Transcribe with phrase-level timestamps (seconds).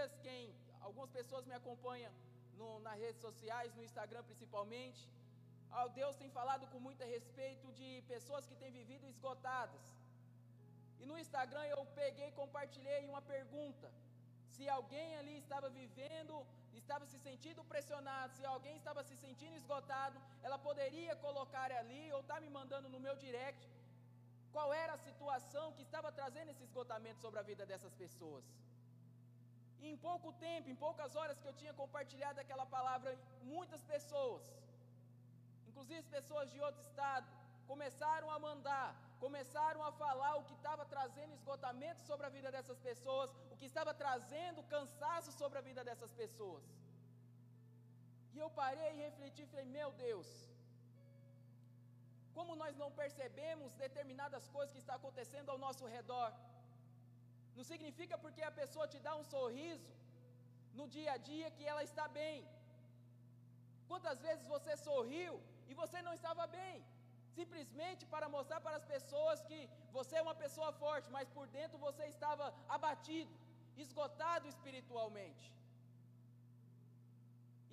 [0.00, 0.42] dias, quem
[0.86, 2.12] algumas pessoas me acompanham
[2.58, 5.02] no, nas redes sociais, no Instagram principalmente,
[6.00, 9.82] Deus tem falado com muito respeito de pessoas que têm vivido esgotadas.
[11.00, 13.88] E no Instagram eu peguei e compartilhei uma pergunta.
[14.54, 16.34] Se alguém ali estava vivendo,
[16.80, 22.20] estava se sentindo pressionado, se alguém estava se sentindo esgotado, ela poderia colocar ali ou
[22.24, 23.64] está me mandando no meu direct
[24.54, 28.44] qual era a situação que estava trazendo esse esgotamento sobre a vida dessas pessoas.
[29.82, 33.12] E em pouco tempo, em poucas horas que eu tinha compartilhado aquela palavra,
[33.54, 34.42] muitas pessoas
[35.80, 37.26] inclusive pessoas de outro estado,
[37.70, 38.88] começaram a mandar,
[39.24, 43.68] começaram a falar o que estava trazendo esgotamento sobre a vida dessas pessoas, o que
[43.70, 46.64] estava trazendo cansaço sobre a vida dessas pessoas.
[48.34, 50.28] E eu parei e refleti e falei: Meu Deus,
[52.36, 56.30] como nós não percebemos determinadas coisas que estão acontecendo ao nosso redor.
[57.60, 59.88] Não significa porque a pessoa te dá um sorriso
[60.78, 62.36] no dia a dia que ela está bem.
[63.90, 65.32] Quantas vezes você sorriu
[65.70, 66.76] e você não estava bem,
[67.38, 69.58] simplesmente para mostrar para as pessoas que
[69.96, 73.34] você é uma pessoa forte, mas por dentro você estava abatido,
[73.84, 75.46] esgotado espiritualmente.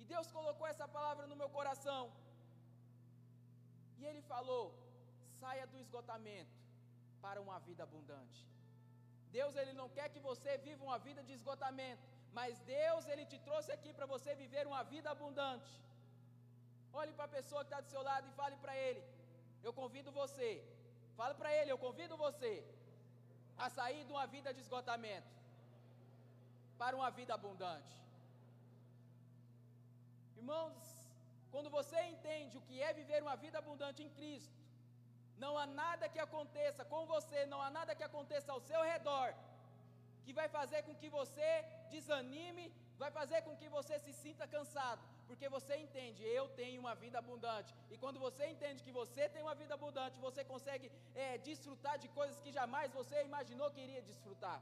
[0.00, 2.02] E Deus colocou essa palavra no meu coração.
[4.00, 4.62] E Ele falou:
[5.40, 6.54] saia do esgotamento
[7.24, 8.42] para uma vida abundante.
[9.36, 12.02] Deus ele não quer que você viva uma vida de esgotamento,
[12.38, 15.72] mas Deus ele te trouxe aqui para você viver uma vida abundante.
[17.00, 19.02] Olhe para a pessoa que está do seu lado e fale para ele:
[19.66, 20.50] Eu convido você.
[21.18, 22.52] Fale para ele: Eu convido você
[23.64, 25.32] a sair de uma vida de esgotamento
[26.80, 27.94] para uma vida abundante.
[30.40, 30.84] Irmãos,
[31.52, 34.57] quando você entende o que é viver uma vida abundante em Cristo,
[35.44, 39.28] não há nada que aconteça com você, não há nada que aconteça ao seu redor
[40.28, 41.50] que vai fazer com que você
[41.94, 42.64] desanime,
[43.02, 47.16] vai fazer com que você se sinta cansado, porque você entende, eu tenho uma vida
[47.22, 47.70] abundante.
[47.92, 50.86] E quando você entende que você tem uma vida abundante, você consegue
[51.24, 54.60] é, desfrutar de coisas que jamais você imaginou que iria desfrutar.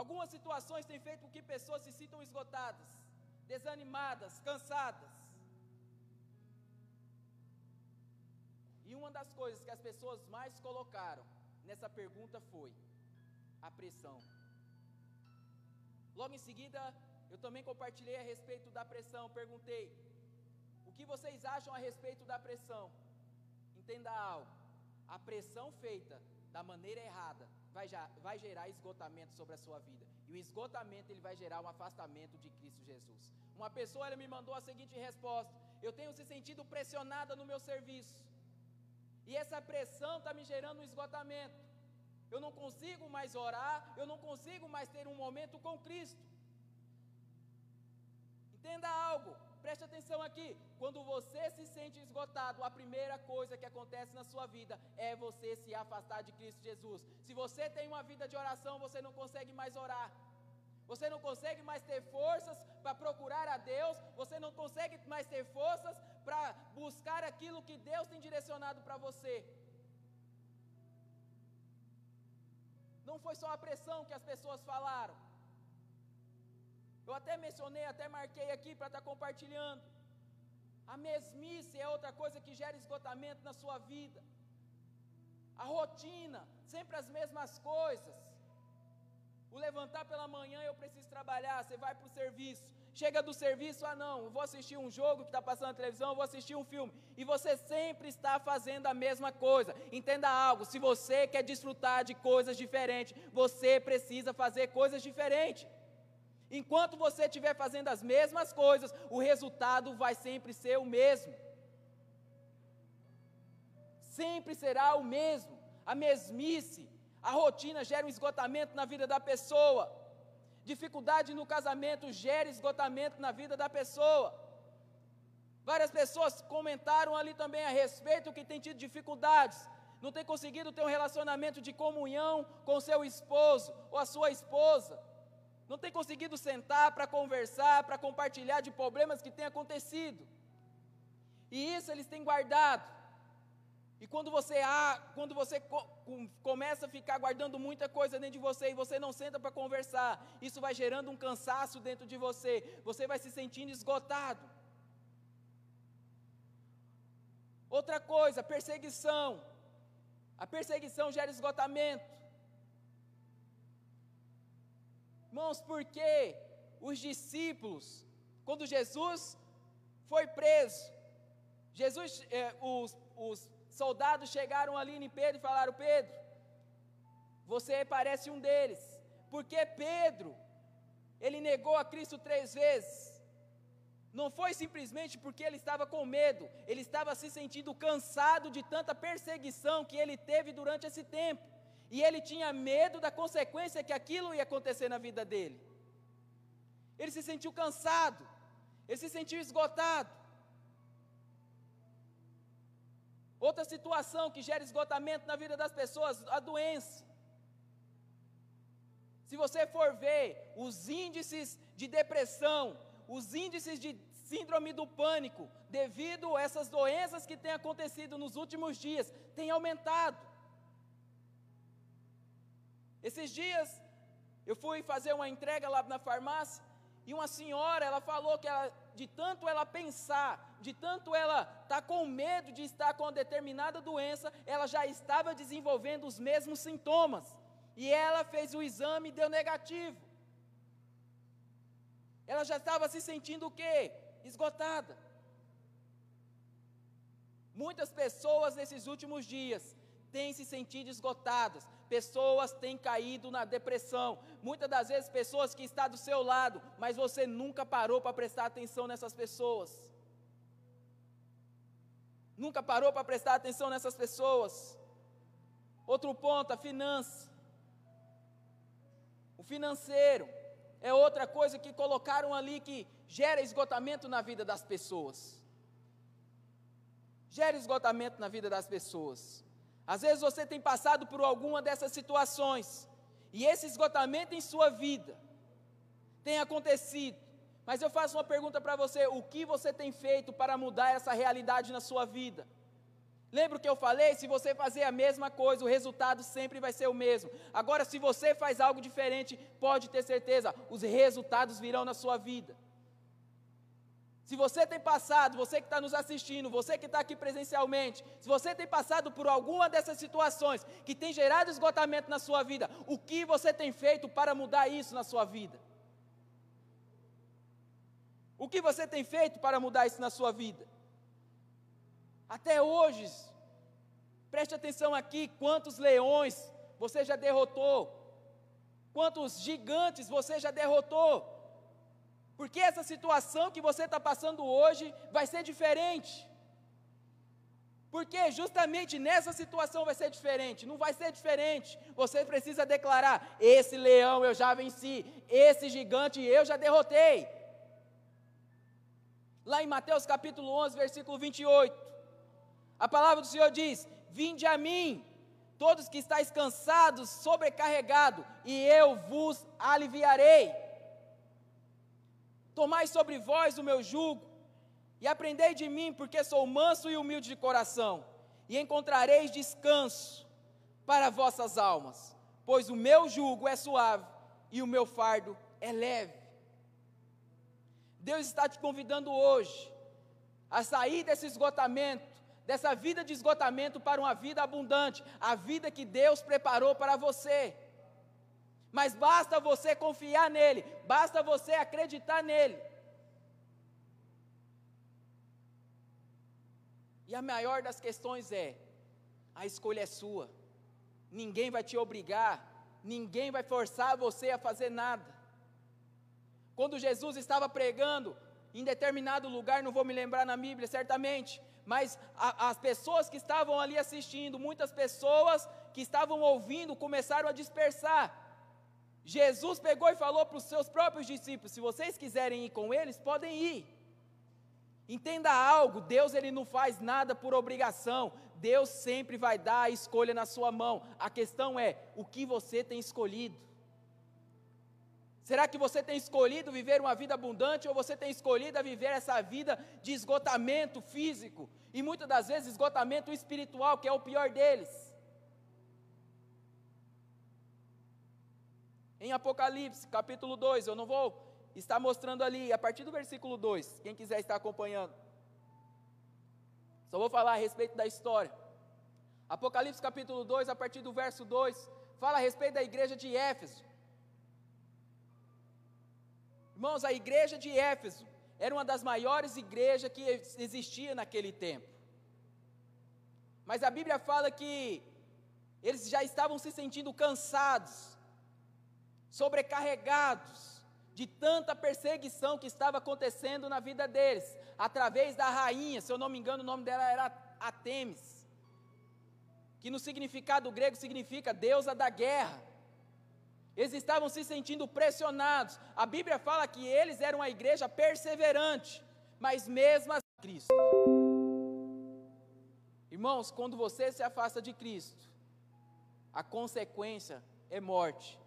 [0.00, 2.88] Algumas situações têm feito com que pessoas se sintam esgotadas,
[3.52, 5.10] desanimadas, cansadas.
[8.90, 11.24] E uma das coisas que as pessoas mais colocaram
[11.68, 12.70] nessa pergunta foi
[13.68, 14.18] a pressão.
[16.20, 16.80] Logo em seguida,
[17.32, 19.84] eu também compartilhei a respeito da pressão, perguntei:
[20.88, 22.84] o que vocês acham a respeito da pressão?
[23.80, 24.52] Entenda algo:
[25.16, 26.16] a pressão feita
[26.56, 27.46] da maneira errada
[27.76, 30.06] vai, já, vai gerar esgotamento sobre a sua vida.
[30.28, 33.22] E o esgotamento ele vai gerar um afastamento de Cristo Jesus.
[33.56, 35.52] Uma pessoa ela me mandou a seguinte resposta:
[35.86, 38.18] Eu tenho se sentido pressionada no meu serviço.
[39.30, 41.58] E essa pressão está me gerando um esgotamento.
[42.34, 46.24] Eu não consigo mais orar, eu não consigo mais ter um momento com Cristo.
[48.56, 49.30] Entenda algo,
[49.64, 50.48] preste atenção aqui.
[50.80, 54.76] Quando você se sente esgotado, a primeira coisa que acontece na sua vida
[55.08, 57.00] é você se afastar de Cristo Jesus.
[57.26, 60.10] Se você tem uma vida de oração, você não consegue mais orar.
[60.90, 65.44] Você não consegue mais ter forças para procurar a Deus, você não consegue mais ter
[65.58, 66.42] forças para
[66.80, 69.34] buscar aquilo que Deus tem direcionado para você.
[73.08, 75.16] Não foi só a pressão que as pessoas falaram.
[77.06, 79.82] Eu até mencionei, até marquei aqui para estar tá compartilhando.
[80.92, 84.20] A mesmice é outra coisa que gera esgotamento na sua vida.
[85.62, 86.40] A rotina,
[86.72, 88.18] sempre as mesmas coisas.
[89.52, 92.66] O levantar pela manhã, eu preciso trabalhar, você vai para o serviço.
[93.00, 96.24] Chega do serviço, ah não, vou assistir um jogo que está passando na televisão, vou
[96.26, 96.92] assistir um filme.
[97.20, 99.72] E você sempre está fazendo a mesma coisa.
[99.98, 105.66] Entenda algo, se você quer desfrutar de coisas diferentes, você precisa fazer coisas diferentes.
[106.60, 111.32] Enquanto você estiver fazendo as mesmas coisas, o resultado vai sempre ser o mesmo.
[114.20, 115.54] Sempre será o mesmo.
[115.86, 116.84] A mesmice,
[117.22, 119.84] a rotina gera um esgotamento na vida da pessoa.
[120.64, 124.28] Dificuldade no casamento gera esgotamento na vida da pessoa.
[125.64, 129.58] Várias pessoas comentaram ali também a respeito que tem tido dificuldades,
[130.02, 134.98] não tem conseguido ter um relacionamento de comunhão com seu esposo ou a sua esposa
[135.70, 140.26] não tem conseguido sentar para conversar, para compartilhar de problemas que têm acontecido.
[141.48, 142.82] E isso eles têm guardado.
[144.02, 145.80] E quando você, ah, quando você co
[146.48, 150.12] começa a ficar guardando muita coisa dentro de você e você não senta para conversar,
[150.46, 152.54] isso vai gerando um cansaço dentro de você,
[152.88, 154.44] você vai se sentindo esgotado.
[157.78, 159.28] Outra coisa, perseguição.
[160.42, 162.08] A perseguição gera esgotamento.
[165.28, 166.08] Irmãos, porque
[166.88, 167.86] os discípulos,
[168.46, 169.22] quando Jesus
[170.08, 170.82] foi preso,
[171.80, 172.96] Jesus, eh, os,
[173.28, 176.12] os soldados chegaram ali em Pedro e falaram: Pedro,
[177.46, 178.80] você parece um deles,
[179.30, 180.34] porque Pedro,
[181.20, 183.20] ele negou a Cristo três vezes.
[184.12, 188.92] Não foi simplesmente porque ele estava com medo, ele estava se sentindo cansado de tanta
[188.94, 191.44] perseguição que ele teve durante esse tempo.
[191.90, 195.58] E ele tinha medo da consequência que aquilo ia acontecer na vida dele.
[196.98, 198.22] Ele se sentiu cansado,
[198.88, 200.19] ele se sentiu esgotado.
[203.48, 207.04] Outra situação que gera esgotamento na vida das pessoas, a doença.
[209.28, 210.24] Se você for ver
[210.64, 212.62] os índices de depressão,
[213.16, 213.90] os índices de
[214.30, 220.20] síndrome do pânico, devido a essas doenças que têm acontecido nos últimos dias, têm aumentado.
[223.02, 223.68] Esses dias
[224.46, 226.62] eu fui fazer uma entrega lá na farmácia
[227.06, 231.80] e uma senhora, ela falou que ela, de tanto ela pensar, de tanto ela estar
[231.80, 237.26] tá com medo de estar com determinada doença, ela já estava desenvolvendo os mesmos sintomas.
[237.76, 239.98] E ela fez o exame e deu negativo.
[242.26, 243.92] Ela já estava se sentindo o quê?
[244.24, 244.96] Esgotada.
[247.54, 249.64] Muitas pessoas nesses últimos dias
[250.14, 254.18] têm se sentido esgotadas, pessoas têm caído na depressão.
[254.48, 258.46] Muitas das vezes, pessoas que estão do seu lado, mas você nunca parou para prestar
[258.46, 259.70] atenção nessas pessoas.
[262.44, 264.52] Nunca parou para prestar atenção nessas pessoas.
[265.86, 267.28] Outro ponto, a finança.
[269.36, 270.26] O financeiro
[270.80, 272.86] é outra coisa que colocaram ali que
[273.18, 275.18] gera esgotamento na vida das pessoas.
[277.38, 279.44] Gera esgotamento na vida das pessoas.
[279.86, 282.88] Às vezes você tem passado por alguma dessas situações,
[283.32, 285.16] e esse esgotamento em sua vida
[286.22, 287.18] tem acontecido.
[287.64, 291.12] Mas eu faço uma pergunta para você: o que você tem feito para mudar essa
[291.12, 292.46] realidade na sua vida?
[293.32, 294.14] Lembra o que eu falei?
[294.14, 297.30] Se você fazer a mesma coisa, o resultado sempre vai ser o mesmo.
[297.52, 302.56] Agora, se você faz algo diferente, pode ter certeza, os resultados virão na sua vida.
[304.30, 308.28] Se você tem passado, você que está nos assistindo, você que está aqui presencialmente, se
[308.28, 312.96] você tem passado por alguma dessas situações que tem gerado esgotamento na sua vida, o
[312.96, 315.58] que você tem feito para mudar isso na sua vida?
[318.38, 320.64] O que você tem feito para mudar isso na sua vida?
[322.28, 323.10] Até hoje,
[324.30, 326.36] preste atenção aqui: quantos leões
[326.78, 327.80] você já derrotou,
[328.92, 331.39] quantos gigantes você já derrotou.
[332.40, 334.84] Porque essa situação que você está passando hoje
[335.16, 336.12] vai ser diferente.
[337.94, 341.70] Porque justamente nessa situação vai ser diferente, não vai ser diferente.
[342.00, 343.16] Você precisa declarar:
[343.56, 344.94] esse leão eu já venci,
[345.48, 347.28] esse gigante eu já derrotei.
[349.52, 351.76] Lá em Mateus capítulo 11, versículo 28,
[352.86, 353.86] a palavra do Senhor diz:
[354.22, 355.04] Vinde a mim,
[355.58, 360.69] todos que estáis cansados, sobrecarregados, e eu vos aliviarei.
[362.60, 364.22] Tomai sobre vós o meu jugo,
[365.00, 368.04] e aprendei de mim, porque sou manso e humilde de coração,
[368.50, 370.28] e encontrareis descanso
[370.84, 372.14] para vossas almas,
[372.44, 374.04] pois o meu jugo é suave
[374.52, 376.12] e o meu fardo é leve.
[377.98, 379.72] Deus está te convidando hoje
[380.50, 382.06] a sair desse esgotamento,
[382.44, 387.56] dessa vida de esgotamento para uma vida abundante, a vida que Deus preparou para você.
[388.78, 392.58] Mas basta você confiar nele, basta você acreditar nele.
[397.10, 398.48] E a maior das questões é:
[399.34, 400.26] a escolha é sua.
[401.20, 402.34] Ninguém vai te obrigar,
[402.94, 405.04] ninguém vai forçar você a fazer nada.
[406.54, 408.16] Quando Jesus estava pregando
[408.54, 411.32] em determinado lugar, não vou me lembrar na Bíblia certamente,
[411.72, 417.38] mas a, as pessoas que estavam ali assistindo, muitas pessoas que estavam ouvindo, começaram a
[417.40, 418.04] dispersar.
[419.04, 422.98] Jesus pegou e falou para os seus próprios discípulos: se vocês quiserem ir com eles,
[422.98, 423.80] podem ir.
[424.88, 428.12] Entenda algo, Deus ele não faz nada por obrigação.
[428.36, 430.82] Deus sempre vai dar a escolha na sua mão.
[430.98, 433.38] A questão é o que você tem escolhido.
[435.22, 439.20] Será que você tem escolhido viver uma vida abundante ou você tem escolhido viver essa
[439.22, 444.89] vida de esgotamento físico e muitas das vezes esgotamento espiritual, que é o pior deles?
[449.00, 451.06] Em Apocalipse, capítulo 2, eu não vou
[451.56, 454.94] estar mostrando ali, a partir do versículo 2, quem quiser estar acompanhando.
[456.90, 458.32] Só vou falar a respeito da história.
[459.36, 463.64] Apocalipse capítulo 2, a partir do verso 2, fala a respeito da igreja de Éfeso.
[466.54, 468.06] Irmãos, a igreja de Éfeso
[468.38, 470.02] era uma das maiores igrejas que
[470.46, 471.68] existia naquele tempo.
[473.46, 474.82] Mas a Bíblia fala que
[475.62, 477.74] eles já estavam se sentindo cansados,
[479.10, 480.60] sobrecarregados
[480.94, 486.08] de tanta perseguição que estava acontecendo na vida deles, através da rainha, se eu não
[486.08, 488.26] me engano, o nome dela era Atemis,
[489.60, 492.42] que no significado grego significa deusa da guerra.
[493.56, 495.58] Eles estavam se sentindo pressionados.
[495.76, 498.82] A Bíblia fala que eles eram uma igreja perseverante,
[499.18, 500.54] mas mesmo assim, Cristo.
[502.90, 505.02] Irmãos, quando você se afasta de Cristo,
[506.12, 508.18] a consequência é morte.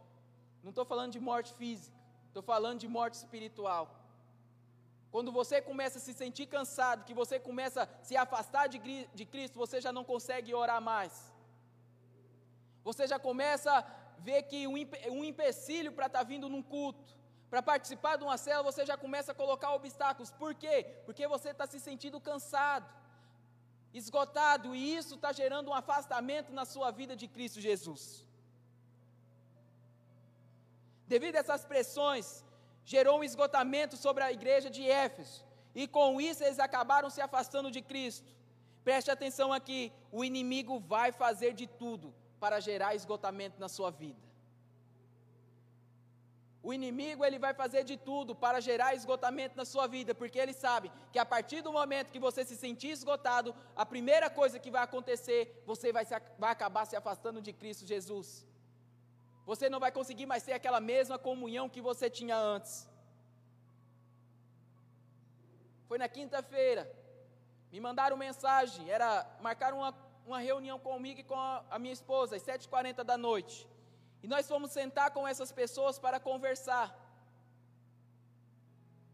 [0.64, 1.96] Não estou falando de morte física,
[2.28, 3.84] estou falando de morte espiritual.
[5.12, 8.80] Quando você começa a se sentir cansado, que você começa a se afastar de,
[9.14, 11.32] de Cristo, você já não consegue orar mais.
[12.84, 13.86] Você já começa a
[14.20, 14.76] ver que um,
[15.18, 17.14] um empecilho para estar tá vindo num culto,
[17.50, 20.32] para participar de uma célula, você já começa a colocar obstáculos.
[20.32, 20.78] Por quê?
[21.06, 22.90] Porque você está se sentindo cansado,
[23.94, 28.26] esgotado, e isso está gerando um afastamento na sua vida de Cristo Jesus.
[31.16, 32.28] Devido a essas pressões,
[32.94, 35.46] gerou um esgotamento sobre a igreja de Éfeso,
[35.82, 38.30] e com isso eles acabaram se afastando de Cristo.
[38.88, 42.08] Preste atenção aqui: o inimigo vai fazer de tudo
[42.40, 44.24] para gerar esgotamento na sua vida.
[46.64, 50.54] O inimigo ele vai fazer de tudo para gerar esgotamento na sua vida, porque ele
[50.66, 54.72] sabe que a partir do momento que você se sentir esgotado, a primeira coisa que
[54.72, 58.30] vai acontecer, você vai, se, vai acabar se afastando de Cristo Jesus.
[59.46, 62.90] Você não vai conseguir mais ter aquela mesma comunhão que você tinha antes.
[65.88, 66.84] Foi na quinta-feira,
[67.72, 69.10] me mandaram mensagem, era
[69.42, 69.94] marcar uma,
[70.26, 73.68] uma reunião comigo e com a, a minha esposa, às 7h40 da noite.
[74.24, 76.88] E nós fomos sentar com essas pessoas para conversar.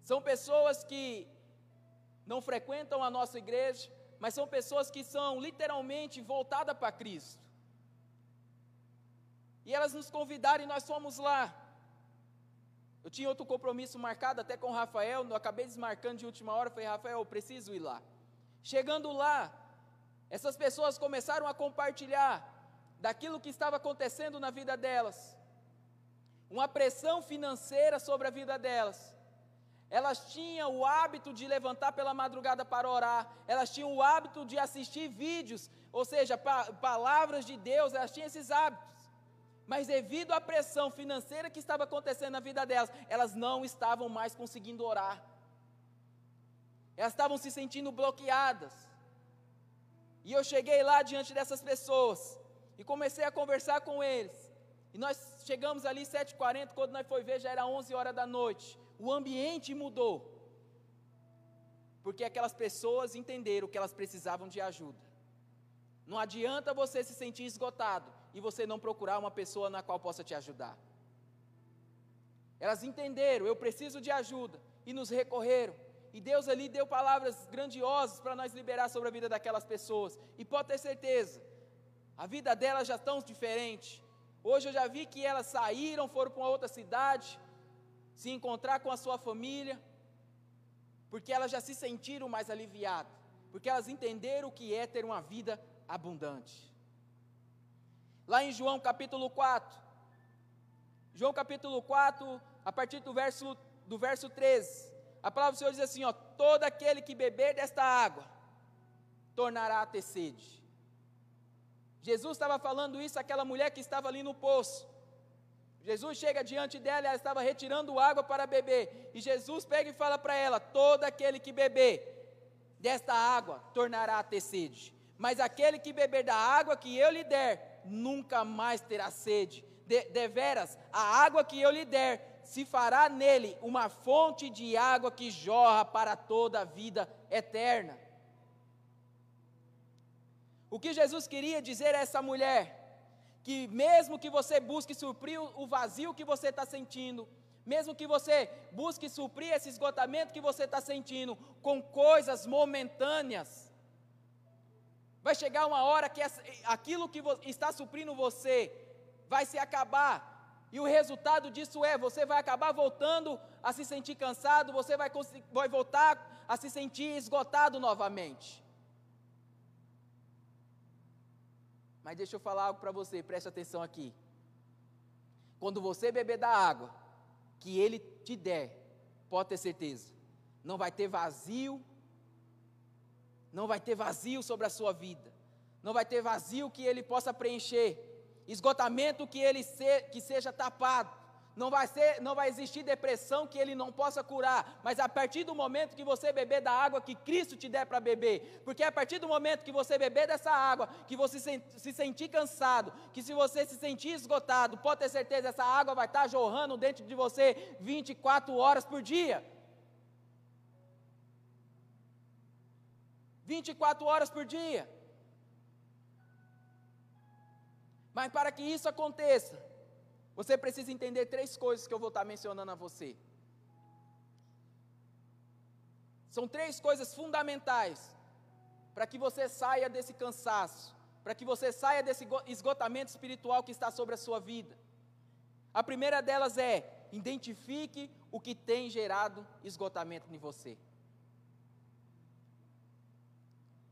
[0.04, 1.28] São pessoas que
[2.26, 7.49] não frequentam a nossa igreja, mas são pessoas que são literalmente voltadas para Cristo.
[9.70, 11.42] E elas nos convidaram e nós fomos lá.
[13.04, 16.72] Eu tinha outro compromisso marcado até com o Rafael, eu acabei desmarcando de última hora,
[16.72, 17.98] falei, Rafael, eu preciso ir lá.
[18.72, 19.38] Chegando lá,
[20.38, 22.34] essas pessoas começaram a compartilhar
[23.06, 25.20] daquilo que estava acontecendo na vida delas,
[26.58, 29.00] uma pressão financeira sobre a vida delas.
[30.00, 33.24] Elas tinham o hábito de levantar pela madrugada para orar,
[33.54, 35.64] elas tinham o hábito de assistir vídeos,
[36.00, 36.60] ou seja, pa
[36.90, 38.90] palavras de Deus, elas tinham esses hábitos
[39.72, 44.34] mas devido à pressão financeira que estava acontecendo na vida delas, elas não estavam mais
[44.40, 45.18] conseguindo orar.
[46.98, 48.74] Elas estavam se sentindo bloqueadas.
[50.28, 52.20] E eu cheguei lá diante dessas pessoas
[52.80, 54.38] e comecei a conversar com eles.
[54.92, 55.18] E nós
[55.50, 58.68] chegamos ali 7h40, quando nós foi ver já era 11 horas da noite.
[58.98, 60.16] O ambiente mudou.
[62.06, 65.04] Porque aquelas pessoas entenderam que elas precisavam de ajuda.
[66.08, 70.24] Não adianta você se sentir esgotado e você não procurar uma pessoa na qual possa
[70.24, 70.78] te ajudar.
[72.60, 75.76] Elas entenderam, eu preciso de ajuda, e nos recorreram.
[76.12, 80.20] E Deus ali deu palavras grandiosas para nós liberar sobre a vida daquelas pessoas.
[80.38, 81.42] E pode ter certeza,
[82.18, 84.04] a vida delas já estão diferente.
[84.44, 87.40] Hoje eu já vi que elas saíram, foram para uma outra cidade,
[88.16, 89.80] se encontrar com a sua família,
[91.10, 93.12] porque elas já se sentiram mais aliviadas,
[93.52, 96.56] porque elas entenderam o que é ter uma vida abundante.
[98.32, 99.76] Lá em João capítulo 4.
[101.16, 103.58] João capítulo 4, a partir do verso,
[103.88, 104.94] do verso 13.
[105.24, 108.24] A palavra do Senhor diz assim: ó, todo aquele que beber desta água
[109.36, 110.48] tornará a ter sede.
[112.04, 114.88] Jesus estava falando isso àquela mulher que estava ali no poço.
[115.84, 119.10] Jesus chega diante dela, ela estava retirando água para beber.
[119.12, 121.98] E Jesus pega e fala para ela: todo aquele que beber
[122.80, 124.94] desta água tornará a ter sede.
[125.18, 129.64] Mas aquele que beber da água que eu lhe der, nunca mais terá sede.
[129.86, 135.12] De, deveras, a água que eu lhe der, se fará nele uma fonte de água
[135.12, 137.98] que jorra para toda a vida eterna.
[140.70, 142.76] O que Jesus queria dizer a essa mulher?
[143.44, 147.28] Que mesmo que você busque suprir o vazio que você está sentindo,
[147.66, 153.69] mesmo que você busque suprir esse esgotamento que você está sentindo com coisas momentâneas,
[155.22, 158.72] Vai chegar uma hora que essa, aquilo que está suprindo você
[159.28, 160.16] vai se acabar.
[160.72, 165.12] E o resultado disso é: você vai acabar voltando a se sentir cansado, você vai,
[165.52, 168.64] vai voltar a se sentir esgotado novamente.
[172.04, 174.14] Mas deixa eu falar algo para você, preste atenção aqui.
[175.60, 176.90] Quando você beber da água
[177.60, 178.68] que Ele te der,
[179.30, 180.12] pode ter certeza,
[180.64, 181.84] não vai ter vazio,
[183.52, 185.32] não vai ter vazio sobre a sua vida,
[185.82, 187.98] não vai ter vazio que ele possa preencher,
[188.48, 191.20] esgotamento que ele se, que seja tapado.
[191.56, 195.44] Não vai, ser, não vai existir depressão que ele não possa curar, mas a partir
[195.44, 198.92] do momento que você beber da água que Cristo te der para beber, porque a
[198.92, 203.22] partir do momento que você beber dessa água, que você se, se sentir cansado, que
[203.22, 207.14] se você se sentir esgotado, pode ter certeza, essa água vai estar jorrando dentro de
[207.14, 209.44] você 24 horas por dia.
[213.54, 214.84] 24 horas por dia.
[218.18, 219.58] Mas para que isso aconteça,
[220.40, 223.10] você precisa entender três coisas que eu vou estar mencionando a você.
[226.36, 228.00] São três coisas fundamentais
[228.96, 230.88] para que você saia desse cansaço,
[231.24, 232.26] para que você saia desse
[232.56, 234.76] esgotamento espiritual que está sobre a sua vida.
[235.80, 236.76] A primeira delas é:
[237.22, 240.74] identifique o que tem gerado esgotamento em você.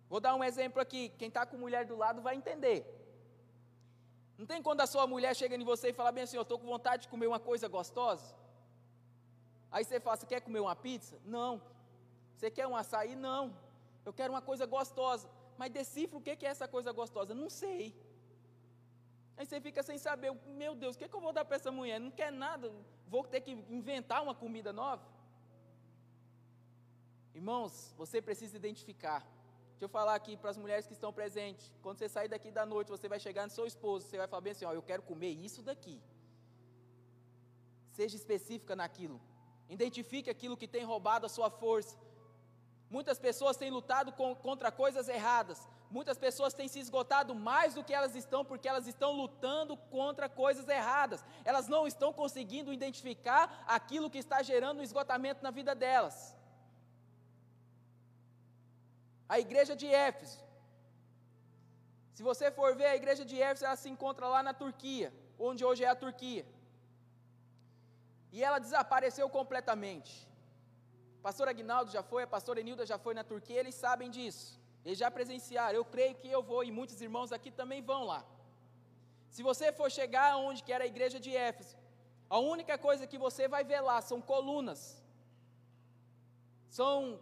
[0.10, 1.10] Vou dar um exemplo aqui.
[1.18, 2.86] Quem está com mulher do lado vai entender.
[4.38, 6.60] Não tem quando a sua mulher chega em você e fala bem assim, eu estou
[6.60, 8.36] com vontade de comer uma coisa gostosa?
[9.72, 11.20] Aí você fala, você quer comer uma pizza?
[11.26, 11.62] Não.
[12.36, 13.16] Você quer um açaí?
[13.16, 13.56] Não.
[14.06, 15.30] Eu quero uma coisa gostosa.
[15.58, 17.34] Mas decifra o que é essa coisa gostosa?
[17.34, 17.96] Não sei.
[19.36, 21.58] Aí você fica sem saber, meu Deus, o que, é que eu vou dar para
[21.58, 22.00] essa mulher?
[22.00, 22.72] Não quer nada,
[23.08, 25.06] vou ter que inventar uma comida nova?
[27.36, 29.24] Irmãos, você precisa identificar
[29.78, 31.66] Deixa eu falar aqui para as mulheres que estão presentes.
[31.84, 34.42] Quando você sair daqui da noite, você vai chegar no seu esposo, você vai falar
[34.42, 36.02] bem assim: ó, eu quero comer isso daqui.
[37.92, 39.22] Seja específica naquilo.
[39.70, 41.96] Identifique aquilo que tem roubado a sua força.
[42.90, 45.60] Muitas pessoas têm lutado com, contra coisas erradas.
[45.92, 50.28] Muitas pessoas têm se esgotado mais do que elas estão, porque elas estão lutando contra
[50.28, 51.24] coisas erradas.
[51.46, 56.37] Elas não estão conseguindo identificar aquilo que está gerando um esgotamento na vida delas
[59.34, 60.40] a igreja de Éfeso.
[62.16, 65.10] Se você for ver a igreja de Éfeso, ela se encontra lá na Turquia,
[65.48, 66.46] onde hoje é a Turquia.
[68.36, 70.14] E ela desapareceu completamente.
[71.28, 74.48] Pastor Agnaldo já foi, a pastora Enilda já foi na Turquia, eles sabem disso.
[74.86, 75.76] Eles já presenciaram.
[75.78, 78.22] Eu creio que eu vou e muitos irmãos aqui também vão lá.
[79.36, 81.76] Se você for chegar onde que era a igreja de Éfeso,
[82.36, 84.82] a única coisa que você vai ver lá são colunas.
[86.80, 87.20] São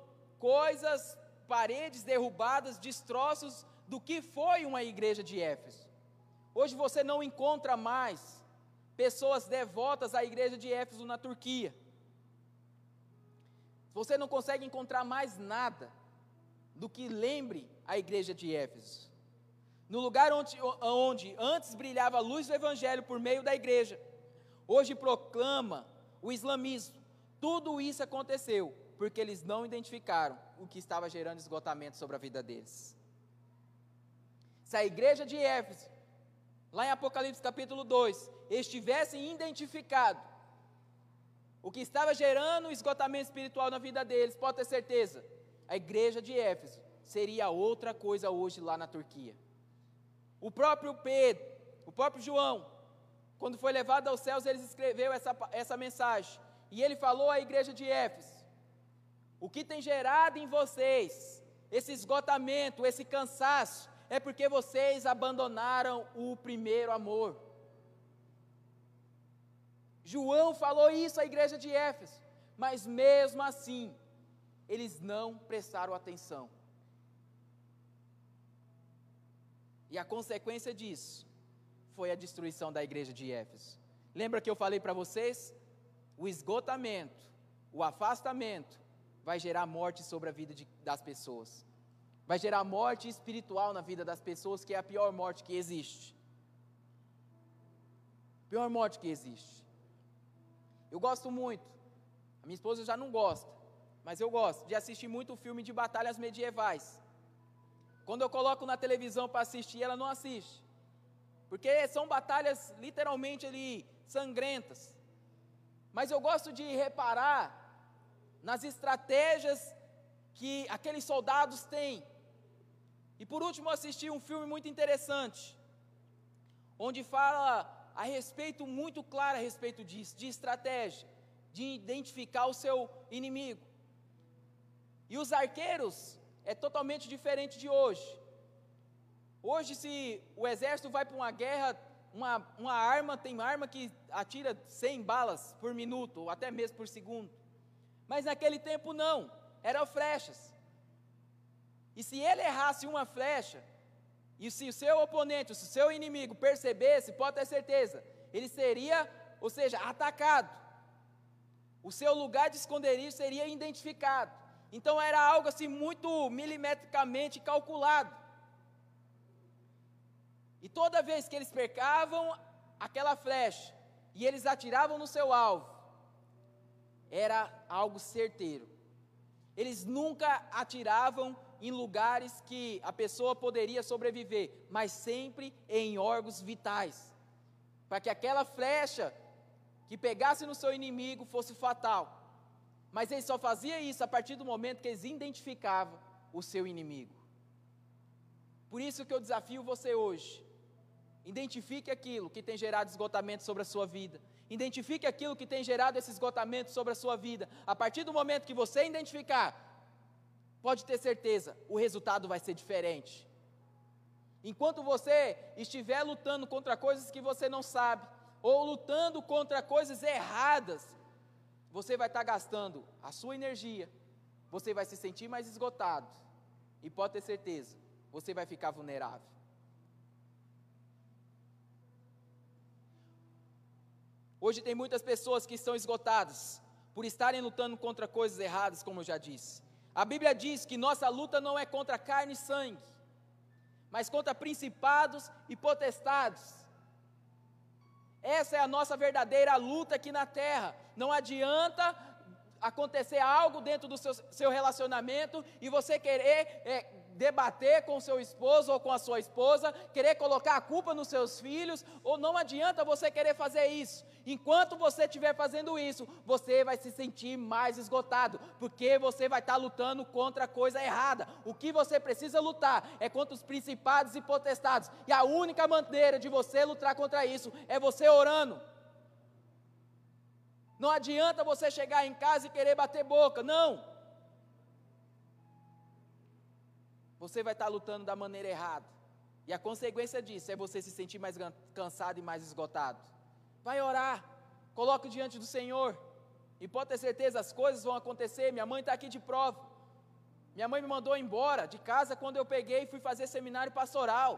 [0.51, 0.99] coisas
[1.45, 5.87] paredes derrubadas, destroços do que foi uma igreja de Éfeso.
[6.53, 8.41] Hoje você não encontra mais
[8.95, 11.73] pessoas devotas à igreja de Éfeso na Turquia.
[13.93, 15.89] Você não consegue encontrar mais nada
[16.75, 19.09] do que lembre a igreja de Éfeso.
[19.87, 23.99] No lugar onde, onde antes brilhava a luz do Evangelho por meio da igreja,
[24.67, 25.85] hoje proclama
[26.21, 26.95] o islamismo.
[27.39, 32.41] Tudo isso aconteceu porque eles não identificaram o que estava gerando esgotamento sobre a vida
[32.41, 32.95] deles.
[34.63, 35.89] Se a igreja de Éfeso,
[36.71, 40.21] lá em Apocalipse capítulo 2, estivessem identificado
[41.61, 45.25] o que estava gerando esgotamento espiritual na vida deles, pode ter certeza,
[45.67, 49.35] a igreja de Éfeso seria outra coisa hoje lá na Turquia.
[50.39, 51.43] O próprio Pedro,
[51.85, 52.67] o próprio João,
[53.39, 56.39] quando foi levado aos céus, ele escreveu essa, essa mensagem.
[56.69, 58.44] E ele falou à igreja de Éfeso:
[59.45, 61.13] o que tem gerado em vocês
[61.77, 63.81] esse esgotamento, esse cansaço,
[64.15, 67.29] é porque vocês abandonaram o primeiro amor.
[70.13, 72.19] João falou isso à igreja de Éfeso,
[72.63, 73.83] mas mesmo assim,
[74.73, 76.43] eles não prestaram atenção.
[79.91, 81.27] E a consequência disso
[81.97, 83.71] foi a destruição da igreja de Éfeso.
[84.21, 85.53] Lembra que eu falei para vocês?
[86.17, 87.21] O esgotamento,
[87.73, 88.75] o afastamento,
[89.27, 91.65] vai gerar morte sobre a vida de, das pessoas.
[92.29, 96.15] Vai gerar morte espiritual na vida das pessoas, que é a pior morte que existe.
[98.49, 99.55] Pior morte que existe.
[100.93, 101.67] Eu gosto muito,
[102.41, 103.51] a minha esposa já não gosta,
[104.03, 106.85] mas eu gosto de assistir muito filme de batalhas medievais.
[108.05, 110.63] Quando eu coloco na televisão para assistir, ela não assiste.
[111.49, 114.95] Porque são batalhas literalmente ali sangrentas.
[115.91, 117.64] Mas eu gosto de reparar
[118.49, 119.59] nas estratégias
[120.37, 121.95] que aqueles soldados têm.
[123.21, 125.41] E por último, assisti um filme muito interessante,
[126.77, 127.47] onde fala
[127.95, 131.07] a respeito, muito claro a respeito disso, de estratégia,
[131.57, 132.77] de identificar o seu
[133.09, 133.63] inimigo.
[135.09, 135.97] E os arqueiros
[136.43, 138.07] é totalmente diferente de hoje.
[139.41, 141.69] Hoje, se o exército vai para uma guerra,
[142.13, 146.87] uma, uma arma, tem arma que atira 100 balas por minuto, ou até mesmo por
[146.87, 147.31] segundo.
[148.07, 149.31] Mas naquele tempo não,
[149.63, 150.53] eram flechas.
[151.95, 153.63] E se ele errasse uma flecha,
[154.39, 159.09] e se o seu oponente, se o seu inimigo percebesse, pode ter certeza, ele seria,
[159.39, 160.49] ou seja, atacado.
[161.81, 164.31] O seu lugar de esconderijo seria identificado.
[164.71, 168.13] Então era algo assim muito milimetricamente calculado.
[170.61, 172.37] E toda vez que eles percavam
[172.79, 173.73] aquela flecha
[174.15, 175.74] e eles atiravam no seu alvo,
[177.11, 178.67] era algo certeiro.
[179.55, 187.13] Eles nunca atiravam em lugares que a pessoa poderia sobreviver, mas sempre em órgãos vitais,
[187.87, 189.13] para que aquela flecha
[189.87, 192.21] que pegasse no seu inimigo fosse fatal.
[192.91, 195.97] Mas ele só fazia isso a partir do momento que eles identificavam
[196.33, 197.13] o seu inimigo.
[198.69, 200.44] Por isso que eu desafio você hoje.
[201.25, 204.21] Identifique aquilo que tem gerado esgotamento sobre a sua vida.
[204.49, 207.49] Identifique aquilo que tem gerado esse esgotamento sobre a sua vida.
[207.65, 209.49] A partir do momento que você identificar,
[210.61, 213.27] pode ter certeza, o resultado vai ser diferente.
[214.43, 218.07] Enquanto você estiver lutando contra coisas que você não sabe,
[218.43, 220.87] ou lutando contra coisas erradas,
[221.71, 223.89] você vai estar gastando a sua energia,
[224.51, 226.07] você vai se sentir mais esgotado,
[226.83, 227.75] e pode ter certeza,
[228.11, 229.34] você vai ficar vulnerável.
[234.45, 236.61] Hoje tem muitas pessoas que estão esgotadas
[236.93, 239.63] por estarem lutando contra coisas erradas, como eu já disse.
[240.01, 242.77] A Bíblia diz que nossa luta não é contra carne e sangue,
[243.89, 246.43] mas contra principados e potestades.
[248.21, 250.75] Essa é a nossa verdadeira luta aqui na terra.
[250.95, 251.95] Não adianta
[252.61, 258.71] acontecer algo dentro do seu, seu relacionamento e você querer é, debater com seu esposo
[258.71, 262.83] ou com a sua esposa, querer colocar a culpa nos seus filhos, ou não adianta
[262.83, 264.05] você querer fazer isso.
[264.25, 269.55] Enquanto você estiver fazendo isso, você vai se sentir mais esgotado, porque você vai estar
[269.55, 271.27] lutando contra a coisa errada.
[271.45, 276.19] O que você precisa lutar é contra os principados e potestades, e a única maneira
[276.19, 278.59] de você lutar contra isso é você orando.
[280.77, 283.94] Não adianta você chegar em casa e querer bater boca, não.
[287.25, 288.87] Você vai estar lutando da maneira errada.
[289.47, 291.35] E a consequência disso é você se sentir mais
[291.79, 292.99] cansado e mais esgotado.
[293.67, 294.17] Vai orar,
[294.79, 295.91] coloque diante do Senhor.
[296.63, 298.47] E pode ter certeza, as coisas vão acontecer.
[298.51, 299.59] Minha mãe está aqui de prova.
[300.57, 304.31] Minha mãe me mandou embora de casa quando eu peguei e fui fazer seminário pastoral.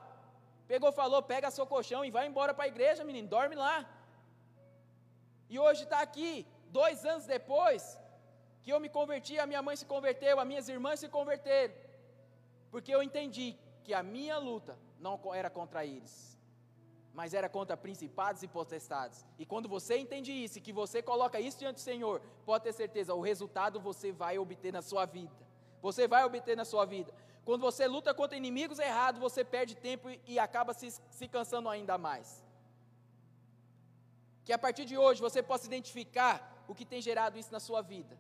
[0.72, 3.78] Pegou, falou: pega seu colchão e vai embora para a igreja, menino, dorme lá.
[5.54, 6.32] E hoje está aqui,
[6.80, 7.84] dois anos depois
[8.62, 11.74] que eu me converti, a minha mãe se converteu, as minhas irmãs se converteram.
[12.72, 16.38] Porque eu entendi que a minha luta não era contra eles,
[17.14, 19.26] mas era contra principados e potestades.
[19.40, 22.74] E quando você entende isso e que você coloca isso diante do Senhor, pode ter
[22.74, 25.36] certeza, o resultado você vai obter na sua vida.
[25.82, 27.14] Você vai obter na sua vida.
[27.46, 31.98] Quando você luta contra inimigos errados, você perde tempo e acaba se, se cansando ainda
[31.98, 32.44] mais.
[34.44, 36.36] Que a partir de hoje você possa identificar
[36.68, 38.18] o que tem gerado isso na sua vida.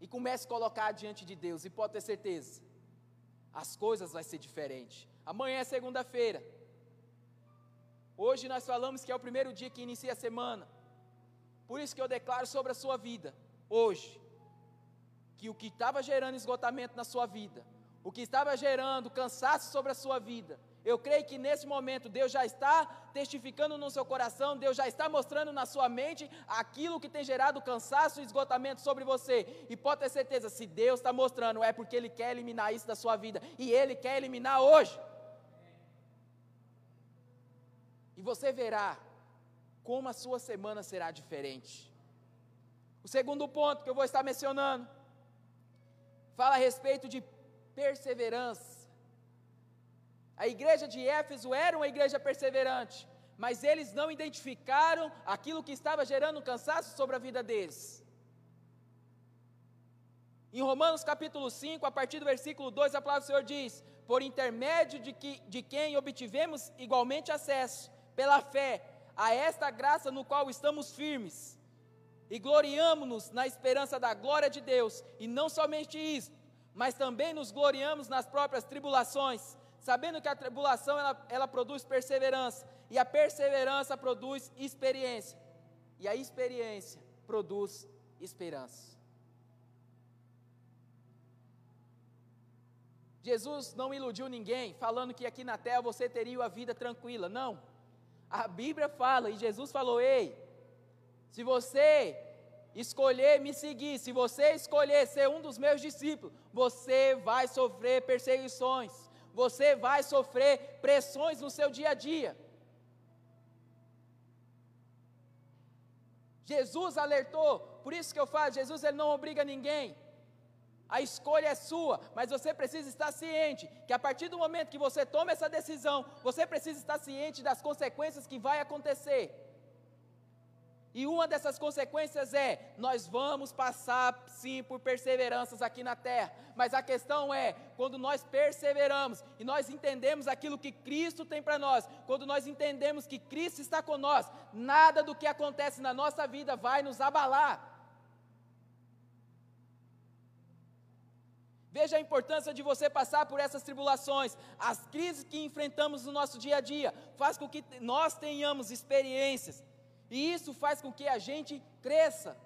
[0.00, 1.64] E comece a colocar diante de Deus.
[1.64, 2.60] E pode ter certeza,
[3.52, 5.08] as coisas vai ser diferente.
[5.24, 6.42] Amanhã é segunda-feira.
[8.16, 10.66] Hoje nós falamos que é o primeiro dia que inicia a semana.
[11.66, 13.34] Por isso que eu declaro sobre a sua vida,
[13.68, 14.20] hoje,
[15.36, 17.64] que o que estava gerando esgotamento na sua vida,
[18.02, 20.58] o que estava gerando cansaço sobre a sua vida,
[20.90, 22.76] eu creio que nesse momento Deus já está
[23.18, 27.64] testificando no seu coração, Deus já está mostrando na sua mente aquilo que tem gerado
[27.70, 29.36] cansaço e esgotamento sobre você.
[29.68, 32.96] E pode ter certeza, se Deus está mostrando, é porque Ele quer eliminar isso da
[33.02, 33.42] sua vida.
[33.58, 34.98] E Ele quer eliminar hoje.
[38.16, 38.88] E você verá
[39.84, 41.92] como a sua semana será diferente.
[43.04, 44.88] O segundo ponto que eu vou estar mencionando
[46.34, 47.20] fala a respeito de
[47.74, 48.77] perseverança.
[50.42, 52.98] A igreja de Éfeso era uma igreja perseverante,
[53.44, 58.04] mas eles não identificaram aquilo que estava gerando cansaço sobre a vida deles.
[60.52, 64.22] Em Romanos capítulo 5, a partir do versículo 2, a palavra do Senhor diz: Por
[64.22, 68.82] intermédio de, que, de quem obtivemos igualmente acesso, pela fé,
[69.16, 71.58] a esta graça no qual estamos firmes,
[72.30, 76.30] e gloriamo-nos na esperança da glória de Deus, e não somente isso,
[76.72, 82.66] mas também nos gloriamos nas próprias tribulações, sabendo que a tribulação ela, ela produz perseverança,
[82.90, 85.38] e a perseverança produz experiência,
[85.98, 87.88] e a experiência produz
[88.20, 88.98] esperança.
[93.22, 97.60] Jesus não iludiu ninguém falando que aqui na terra você teria a vida tranquila, não.
[98.30, 100.36] A Bíblia fala, e Jesus falou: ei,
[101.30, 102.16] se você
[102.74, 108.92] escolher me seguir, se você escolher ser um dos meus discípulos, você vai sofrer perseguições,
[109.42, 110.52] você vai sofrer
[110.84, 112.30] pressões no seu dia a dia.
[116.52, 117.52] Jesus alertou,
[117.84, 119.86] por isso que eu falo, Jesus ele não obriga ninguém.
[120.96, 124.84] A escolha é sua, mas você precisa estar ciente que a partir do momento que
[124.86, 125.98] você toma essa decisão,
[126.28, 129.24] você precisa estar ciente das consequências que vai acontecer.
[130.94, 136.72] E uma dessas consequências é: nós vamos passar sim por perseveranças aqui na terra, mas
[136.72, 141.88] a questão é, quando nós perseveramos e nós entendemos aquilo que Cristo tem para nós,
[142.06, 146.56] quando nós entendemos que Cristo está com nós, nada do que acontece na nossa vida
[146.56, 147.76] vai nos abalar.
[151.70, 156.38] Veja a importância de você passar por essas tribulações, as crises que enfrentamos no nosso
[156.38, 159.62] dia a dia, faz com que nós tenhamos experiências,
[160.10, 162.36] e isso faz com que a gente cresça.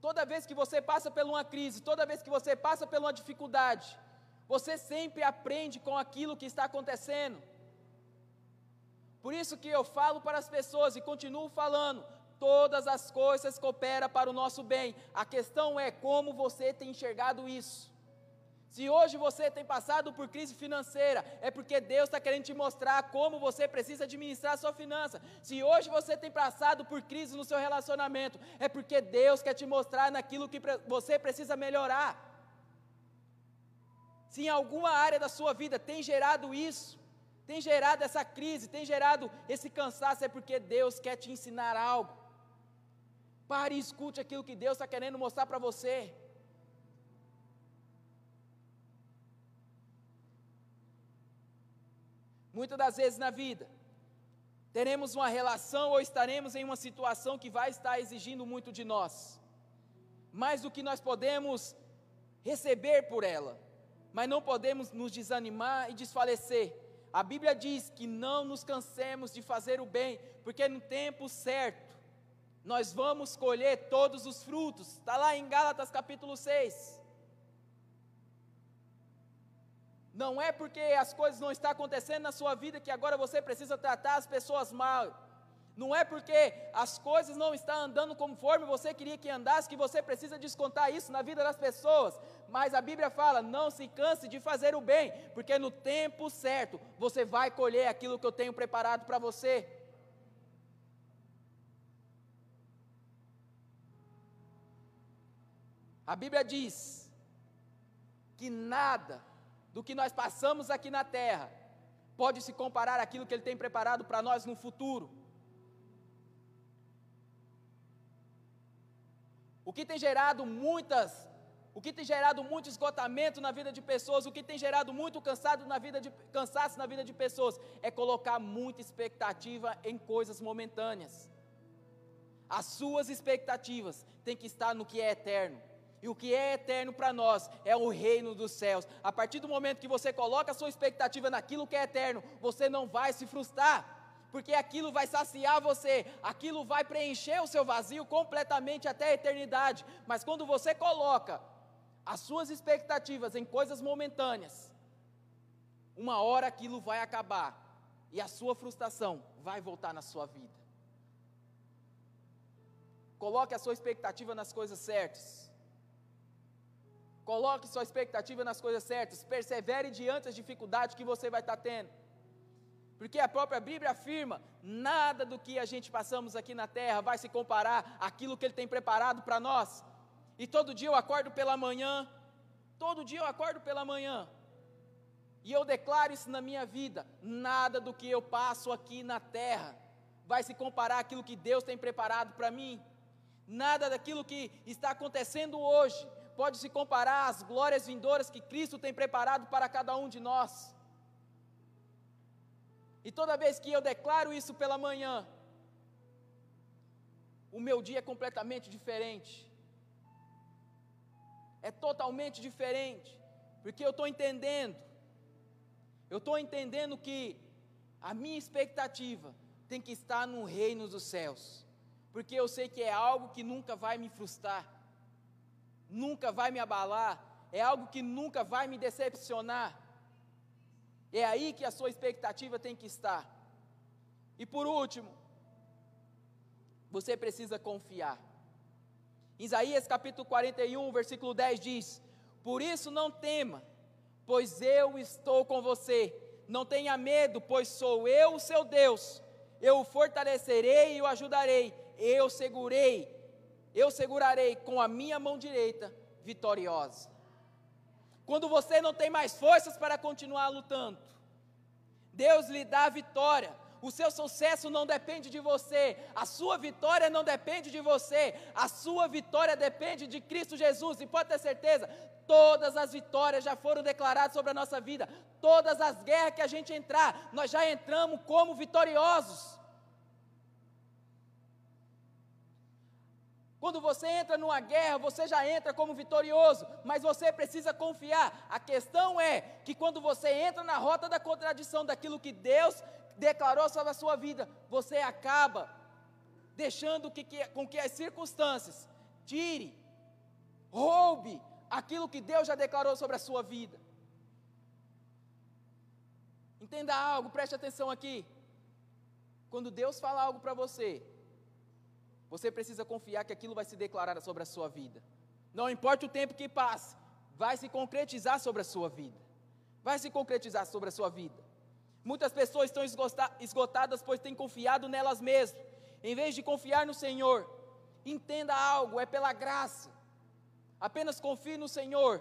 [0.00, 3.12] Toda vez que você passa por uma crise, toda vez que você passa por uma
[3.12, 3.96] dificuldade,
[4.48, 7.40] você sempre aprende com aquilo que está acontecendo.
[9.22, 12.04] Por isso que eu falo para as pessoas e continuo falando,
[12.40, 14.96] todas as coisas cooperam para o nosso bem.
[15.14, 17.91] A questão é como você tem enxergado isso.
[18.74, 22.98] Se hoje você tem passado por crise financeira, é porque Deus está querendo te mostrar
[23.16, 25.20] como você precisa administrar a sua finança.
[25.48, 29.66] Se hoje você tem passado por crise no seu relacionamento, é porque Deus quer te
[29.74, 30.62] mostrar naquilo que
[30.94, 32.10] você precisa melhorar.
[34.32, 36.98] Se em alguma área da sua vida tem gerado isso,
[37.50, 42.12] tem gerado essa crise, tem gerado esse cansaço, é porque Deus quer te ensinar algo.
[43.52, 45.96] Pare e escute aquilo que Deus está querendo mostrar para você.
[52.52, 53.68] Muitas das vezes na vida,
[54.72, 59.40] teremos uma relação ou estaremos em uma situação que vai estar exigindo muito de nós,
[60.32, 61.74] mais do que nós podemos
[62.42, 63.58] receber por ela,
[64.12, 66.74] mas não podemos nos desanimar e desfalecer.
[67.12, 71.92] A Bíblia diz que não nos cansemos de fazer o bem, porque no tempo certo
[72.64, 74.88] nós vamos colher todos os frutos.
[74.98, 77.01] Está lá em Gálatas capítulo 6.
[80.14, 83.78] Não é porque as coisas não estão acontecendo na sua vida que agora você precisa
[83.78, 85.06] tratar as pessoas mal.
[85.74, 90.02] Não é porque as coisas não estão andando conforme você queria que andasse que você
[90.02, 92.18] precisa descontar isso na vida das pessoas.
[92.46, 96.78] Mas a Bíblia fala: não se canse de fazer o bem, porque no tempo certo
[96.98, 99.66] você vai colher aquilo que eu tenho preparado para você.
[106.06, 107.10] A Bíblia diz
[108.36, 109.31] que nada
[109.74, 111.50] do que nós passamos aqui na terra
[112.16, 115.06] pode se comparar àquilo que Ele tem preparado para nós no futuro.
[119.64, 121.10] O que tem gerado muitas,
[121.74, 125.20] o que tem gerado muito esgotamento na vida de pessoas, o que tem gerado muito
[125.28, 130.40] cansado na vida de, cansaço na vida de pessoas, é colocar muita expectativa em coisas
[130.40, 131.14] momentâneas.
[132.48, 135.58] As suas expectativas têm que estar no que é eterno.
[136.02, 138.86] E o que é eterno para nós é o reino dos céus.
[139.02, 142.68] A partir do momento que você coloca a sua expectativa naquilo que é eterno, você
[142.68, 148.04] não vai se frustrar porque aquilo vai saciar você, aquilo vai preencher o seu vazio
[148.06, 149.84] completamente até a eternidade.
[150.06, 151.38] Mas quando você coloca
[152.04, 154.70] as suas expectativas em coisas momentâneas,
[155.94, 157.50] uma hora aquilo vai acabar
[158.10, 160.54] e a sua frustração vai voltar na sua vida.
[163.18, 165.51] Coloque a sua expectativa nas coisas certas.
[167.24, 169.24] Coloque sua expectativa nas coisas certas.
[169.24, 171.90] Persevere diante das dificuldades que você vai estar tendo.
[172.98, 177.16] Porque a própria Bíblia afirma: nada do que a gente passamos aqui na terra vai
[177.18, 179.84] se comparar àquilo que Ele tem preparado para nós.
[180.38, 182.08] E todo dia eu acordo pela manhã,
[182.78, 184.28] todo dia eu acordo pela manhã,
[185.44, 189.76] e eu declaro isso na minha vida: nada do que eu passo aqui na terra
[190.26, 192.80] vai se comparar àquilo que Deus tem preparado para mim.
[193.46, 196.08] Nada daquilo que está acontecendo hoje
[196.40, 200.74] pode se comparar às glórias vindouras que Cristo tem preparado para cada um de nós.
[203.04, 205.26] E toda vez que eu declaro isso pela manhã,
[207.50, 209.32] o meu dia é completamente diferente.
[211.60, 213.10] É totalmente diferente,
[213.62, 214.76] porque eu estou entendendo,
[216.10, 217.36] eu estou entendendo que
[218.00, 219.32] a minha expectativa
[219.68, 221.64] tem que estar no reino dos céus,
[222.12, 224.66] porque eu sei que é algo que nunca vai me frustrar
[225.92, 227.14] nunca vai me abalar,
[227.52, 229.78] é algo que nunca vai me decepcionar.
[231.12, 233.22] É aí que a sua expectativa tem que estar.
[234.38, 235.10] E por último,
[236.94, 238.20] Você precisa confiar.
[239.38, 242.02] Isaías capítulo 41, versículo 10 diz:
[242.44, 243.62] Por isso não tema,
[244.26, 246.14] pois eu estou com você.
[246.46, 249.22] Não tenha medo, pois sou eu o seu Deus.
[249.58, 251.74] Eu o fortalecerei e o ajudarei.
[251.96, 253.08] Eu segurei,
[253.74, 255.92] eu segurarei com a minha mão direita
[256.24, 257.10] vitoriosa.
[258.24, 260.98] Quando você não tem mais forças para continuar lutando,
[262.12, 263.52] Deus lhe dá a vitória.
[263.80, 268.68] O seu sucesso não depende de você, a sua vitória não depende de você, a
[268.68, 271.00] sua vitória depende de Cristo Jesus.
[271.00, 271.88] E pode ter certeza,
[272.24, 275.08] todas as vitórias já foram declaradas sobre a nossa vida,
[275.40, 279.58] todas as guerras que a gente entrar, nós já entramos como vitoriosos.
[283.62, 288.44] Quando você entra numa guerra, você já entra como vitorioso, mas você precisa confiar.
[288.50, 292.82] A questão é que quando você entra na rota da contradição daquilo que Deus
[293.16, 295.70] declarou sobre a sua vida, você acaba
[296.56, 298.88] deixando que, que, com que as circunstâncias
[299.24, 299.72] tire,
[300.72, 303.78] roube aquilo que Deus já declarou sobre a sua vida.
[306.60, 308.26] Entenda algo, preste atenção aqui.
[309.50, 311.00] Quando Deus fala algo para você,
[312.32, 314.98] você precisa confiar que aquilo vai se declarar sobre a sua vida.
[315.58, 316.96] Não importa o tempo que passe,
[317.42, 319.18] vai se concretizar sobre a sua vida.
[319.88, 321.40] Vai se concretizar sobre a sua vida.
[322.10, 322.82] Muitas pessoas estão
[323.46, 325.62] esgotadas pois têm confiado nelas mesmas,
[326.02, 327.38] em vez de confiar no Senhor.
[328.14, 329.90] Entenda algo, é pela graça.
[330.80, 332.14] Apenas confie no Senhor.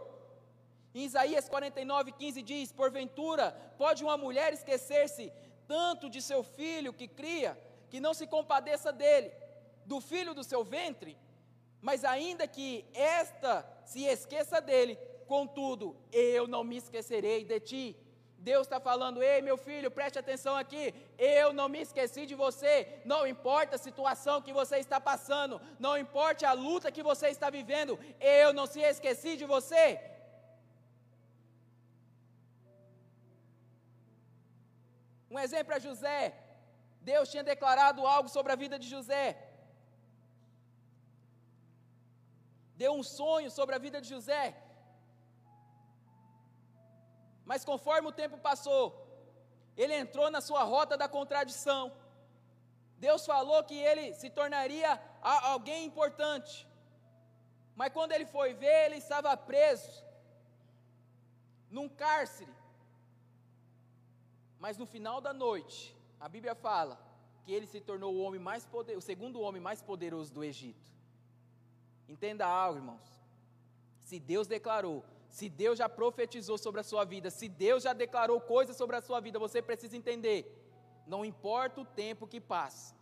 [0.94, 3.46] Em Isaías 49, 15 diz: Porventura,
[3.78, 5.32] pode uma mulher esquecer-se
[5.70, 7.58] tanto de seu filho que cria,
[7.90, 9.32] que não se compadeça dele
[9.86, 11.18] do filho do seu ventre,
[11.82, 17.86] mas ainda que esta se esqueça dele, contudo, eu não me esquecerei de ti.
[18.38, 22.74] Deus está falando, ei meu filho, preste atenção aqui, eu não me esqueci de você,
[23.06, 27.50] não importa a situação que você está passando, não importa a luta que você está
[27.52, 30.00] vivendo, eu não se esqueci de você.
[35.30, 36.34] Um exemplo é José,
[37.00, 39.26] Deus tinha declarado algo sobre a vida de José,
[42.82, 44.46] deu um sonho sobre a vida de José.
[47.50, 48.84] Mas conforme o tempo passou,
[49.82, 51.82] ele entrou na sua rota da contradição.
[53.06, 54.92] Deus falou que ele se tornaria
[55.54, 56.56] alguém importante.
[57.80, 59.92] Mas quando ele foi ver, ele estava preso
[61.76, 62.56] num cárcere.
[64.64, 65.80] Mas no final da noite,
[66.20, 66.96] a Bíblia fala
[67.44, 70.91] que ele se tornou o homem mais poder, o segundo homem mais poderoso do Egito.
[72.14, 73.10] Entenda algo, irmãos.
[74.08, 74.98] Se Deus declarou,
[75.38, 79.02] se Deus já profetizou sobre a sua vida, se Deus já declarou coisas sobre a
[79.08, 80.40] sua vida, você precisa entender.
[81.14, 82.94] Não importa o tempo que passe,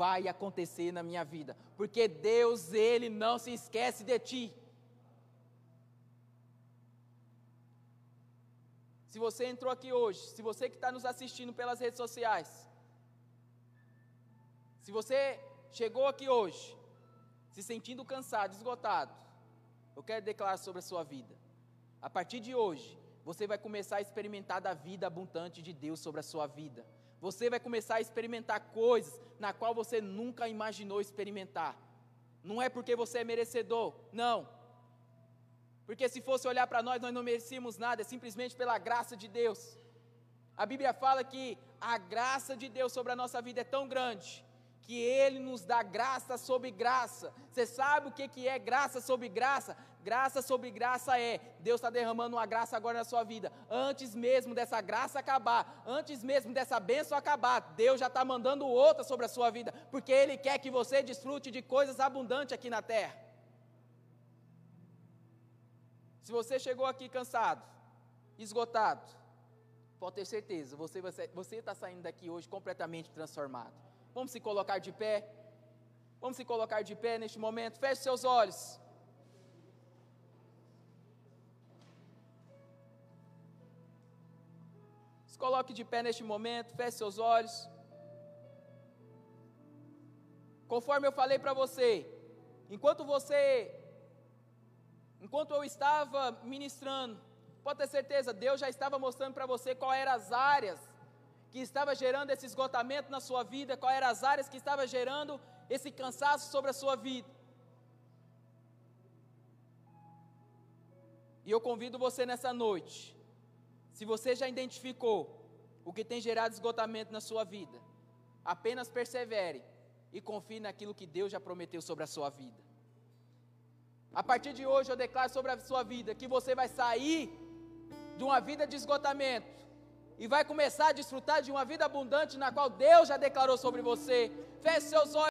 [0.00, 4.44] vai acontecer na minha vida, porque Deus, Ele não se esquece de ti.
[9.12, 12.50] Se você entrou aqui hoje, se você que está nos assistindo pelas redes sociais,
[14.82, 15.40] se você
[15.72, 16.79] chegou aqui hoje
[17.52, 19.12] se sentindo cansado, esgotado,
[19.96, 21.34] eu quero declarar sobre a sua vida.
[22.00, 26.20] A partir de hoje, você vai começar a experimentar da vida abundante de Deus sobre
[26.20, 26.86] a sua vida.
[27.20, 31.76] Você vai começar a experimentar coisas na qual você nunca imaginou experimentar.
[32.42, 34.48] Não é porque você é merecedor, não.
[35.84, 39.28] Porque se fosse olhar para nós, nós não merecíamos nada, é simplesmente pela graça de
[39.28, 39.76] Deus.
[40.56, 44.44] A Bíblia fala que a graça de Deus sobre a nossa vida é tão grande
[44.82, 47.32] que Ele nos dá graça sobre graça.
[47.50, 49.76] Você sabe o que, que é graça sobre graça?
[50.02, 53.52] Graça sobre graça é Deus está derramando uma graça agora na sua vida.
[53.68, 59.04] Antes mesmo dessa graça acabar, antes mesmo dessa bênção acabar, Deus já está mandando outra
[59.04, 62.80] sobre a sua vida, porque Ele quer que você desfrute de coisas abundantes aqui na
[62.80, 63.14] terra.
[66.22, 67.62] Se você chegou aqui cansado,
[68.38, 69.06] esgotado,
[69.98, 73.89] pode ter certeza, você está saindo daqui hoje completamente transformado.
[74.14, 75.16] Vamos se colocar de pé.
[76.20, 77.78] Vamos se colocar de pé neste momento.
[77.84, 78.60] Feche seus olhos.
[85.26, 86.74] Se coloque de pé neste momento.
[86.80, 87.56] Feche seus olhos.
[90.74, 91.90] Conforme eu falei para você,
[92.74, 93.36] enquanto você,
[95.20, 97.20] enquanto eu estava ministrando,
[97.64, 100.89] pode ter certeza, Deus já estava mostrando para você qual eram as áreas
[101.50, 105.40] que estava gerando esse esgotamento na sua vida, quais eram as áreas que estava gerando
[105.68, 107.28] esse cansaço sobre a sua vida.
[111.44, 112.96] E eu convido você nessa noite,
[113.96, 115.18] se você já identificou
[115.84, 117.78] o que tem gerado esgotamento na sua vida,
[118.44, 119.62] apenas persevere
[120.12, 122.60] e confie naquilo que Deus já prometeu sobre a sua vida.
[124.12, 127.22] A partir de hoje eu declaro sobre a sua vida que você vai sair
[128.16, 129.60] de uma vida de esgotamento
[130.20, 133.80] e vai começar a desfrutar de uma vida abundante na qual Deus já declarou sobre
[133.80, 134.30] você.
[134.60, 135.18] Feche seus olhos.